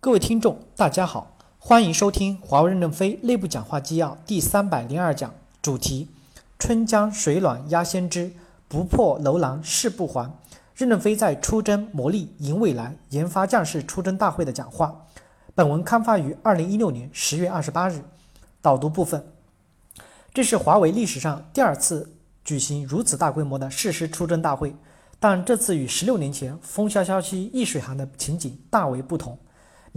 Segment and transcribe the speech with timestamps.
[0.00, 6.06] 各位听众，大家好，欢迎收听华为任正非内部讲话纪要第三百零二讲，主题：
[6.56, 8.30] 春江水暖鸭先知，
[8.68, 10.32] 不破楼兰誓不还。
[10.76, 15.04] 任正非在出征磨砺赢未来研发将士出征大会的讲话。
[15.56, 18.00] 本文刊发于二零一六年十月二十八日。
[18.62, 19.26] 导读部分：
[20.32, 24.76] 这是华为历史上第二次举行如此大规模的誓师出征大会，
[25.18, 29.36] 但这次与十六年前风萧萧兮易水寒的情景大为不同。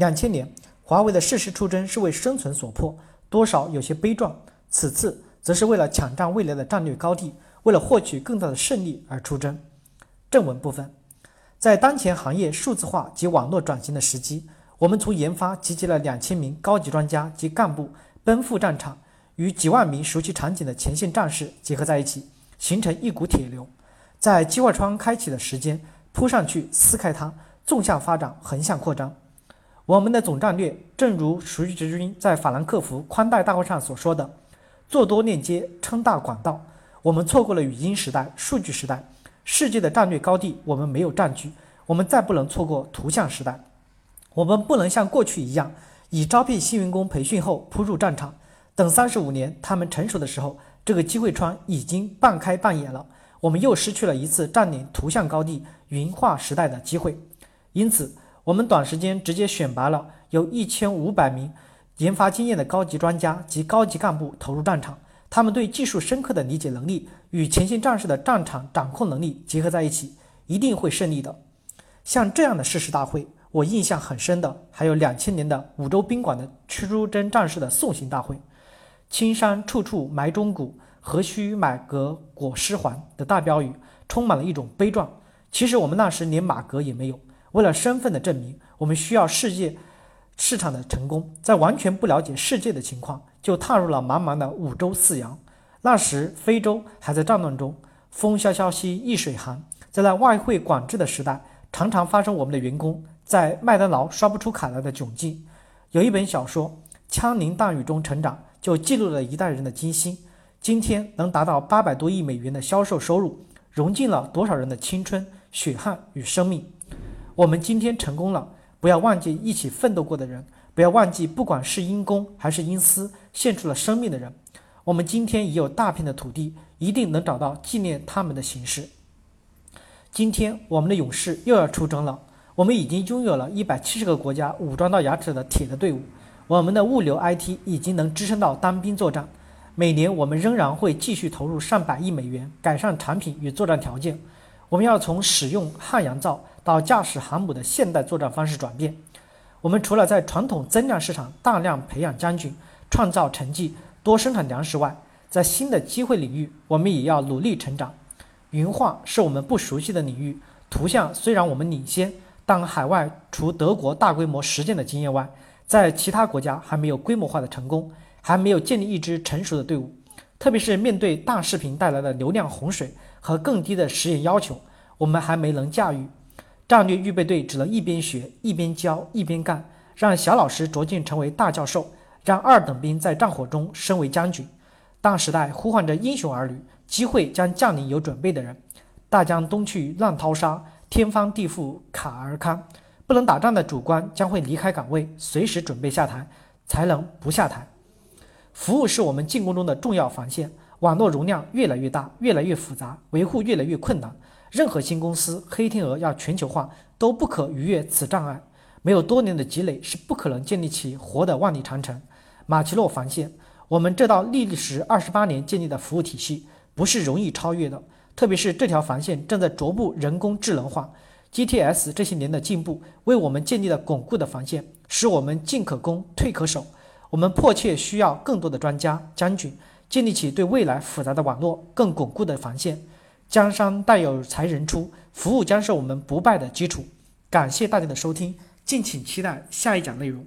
[0.01, 2.97] 两千年，华为的适时出征是为生存所迫，
[3.29, 4.31] 多少有些悲壮；
[4.67, 9.55] 此次则是为了抢占未来的战略高地，为了获取更大的胜利而出征。
[10.31, 10.91] 正文部分，
[11.59, 14.49] 在当前行业数字化及网络转型的时机，
[14.79, 17.87] 我们从研发集结了两千名高级专家及干部，
[18.23, 18.97] 奔赴战场，
[19.35, 22.27] 与几万名熟悉场景的前线战士结合在一起，
[22.57, 23.69] 形成一股铁流，
[24.17, 25.79] 在机会窗开启的时间
[26.11, 27.31] 扑上去撕开它，
[27.67, 29.15] 纵向发展，横向扩张。
[29.87, 34.29] 我们的总战略，正如熟悉之君在法兰克福宽带大会上所说的
[34.87, 36.63] ：“做多链接，撑大管道。”
[37.01, 39.03] 我们错过了语音时代、数据时代，
[39.43, 41.51] 世界的战略高地我们没有占据。
[41.87, 43.59] 我们再不能错过图像时代。
[44.35, 45.71] 我们不能像过去一样，
[46.11, 48.33] 以招聘新员工培训后扑入战场，
[48.75, 53.03] 等三十五年他们成熟的时候，这个机会窗已经半开半掩了。
[53.39, 57.17] 我们又失去了一次占领图像高地、云化时代的机会。
[57.73, 58.13] 因此。
[58.43, 61.51] 我们短时间直接选拔了有一千五百名
[61.97, 64.97] 研发经验的高级专家及高级干部投入战场，
[65.29, 70.15] 他们对技术深刻的理解能力与前线战士的战场掌控能力结合在一起，
[70.47, 71.39] 一定会胜利的。
[72.03, 78.35] 像这样的誓师大会，我印象很深的还有两千年的五洲宾馆的出征战士的送行大会
[79.11, 83.71] ，“青山处处埋忠骨，何须马革裹尸还”的大标语，
[84.09, 85.07] 充满了一种悲壮。
[85.51, 87.19] 其实我们那时连马革也没有。
[87.51, 89.75] 为了身份的证明，我们需要世界
[90.37, 91.33] 市场的成功。
[91.41, 95.37] 在完全不了解世界的情况，就踏入了茫茫的五洲四洋。
[95.81, 97.75] 那时非洲还在战乱中，
[98.09, 99.61] 风萧萧兮易水寒。
[99.89, 105.45] 在那外汇管制的时代，常常发生我们的员工在麦当劳刷不出卡来的窘境。
[105.91, 106.69] 有一本小说
[107.09, 110.17] 《枪林弹雨中成长》，就记录了一代人的艰辛。
[110.61, 116.65] 今天能达到八百多亿美元的销售收入，融进了多少人的青春、血汗与生命？
[117.41, 118.47] 我们今天成功了，
[118.79, 124.31] 不要忘记一起奋斗过的人，不要忘记不管是因公还是因私献出了生命的人。
[124.83, 128.87] 我们今天已有大片的土地，一定能找到纪念他们的形式。
[130.11, 132.19] 今天我们的勇士又要出征了，
[132.53, 135.99] 我们已经拥有了一百七十个国家武装到牙齿的铁的队伍，
[136.45, 139.27] 我们的物流 IT 已经能支撑到单兵作战。
[139.73, 144.19] 每年我们仍然会继续投入上百亿美元改善产品与作战条件。
[144.71, 146.41] 我们要从使用汉阳造。
[146.63, 148.95] 到驾驶航母的现代作战方式转变，
[149.61, 152.55] 我们除了在传统增量市场大量培养将军、
[152.87, 153.73] 创造成绩、
[154.03, 154.95] 多生产粮食外，
[155.27, 157.91] 在新的机会领域，我们也要努力成长。
[158.51, 160.37] 云化是我们不熟悉的领域，
[160.69, 162.13] 图像虽然我们领先，
[162.45, 165.27] 但海外除德国大规模实践的经验外，
[165.65, 169.91] 在其他国家还没有规模化的成功，还没有建立一支成熟的队伍。
[170.37, 174.59] 特别是面对大视频带来的流量洪水和更低的实验要求，
[174.97, 176.05] 我们还没能驾驭。
[176.67, 181.87] 战略预备队只能一边学一边教一边干，让小老师逐渐成为大教授，
[182.25, 184.47] 让二等兵在战火中升为将军。
[184.99, 188.55] 大时代呼唤着英雄儿女，机会将降临有准备的人。
[189.09, 192.61] 大江东去浪淘沙，天翻地覆坎儿康。
[193.05, 196.25] 不能打仗的主官将会离开岗位，随时准备下台，
[196.65, 197.67] 才能不下台。
[198.53, 200.49] 服务是我们进攻中的重要防线。
[200.81, 204.11] 网络容量越来越大，越来越复杂，维护越来越困难。
[204.49, 208.41] 任何新公司黑天鹅要全球化都不可逾越此障碍，
[208.81, 212.01] 没有多年的积累是不可能建立起活的万里长城。
[212.47, 213.31] 马奇诺防线，
[213.67, 217.81] 我们这道历时二十八年建立的服务体系不是容易超越的，
[218.15, 220.91] 特别是这条防线正在逐步人工智能化。
[221.31, 226.65] GTS 这些年的进步为我们建立了巩固的防线，使我们进可攻，退可守。
[227.11, 229.55] 我们迫切需要更多的专家将军，
[229.91, 232.81] 建立起对未来复杂的网络更巩固的防线。
[233.27, 236.85] 江山代有才人出，服务将是我们不败的基础。
[237.29, 238.33] 感谢大家的收听，
[238.63, 240.25] 敬请期待下一讲内容。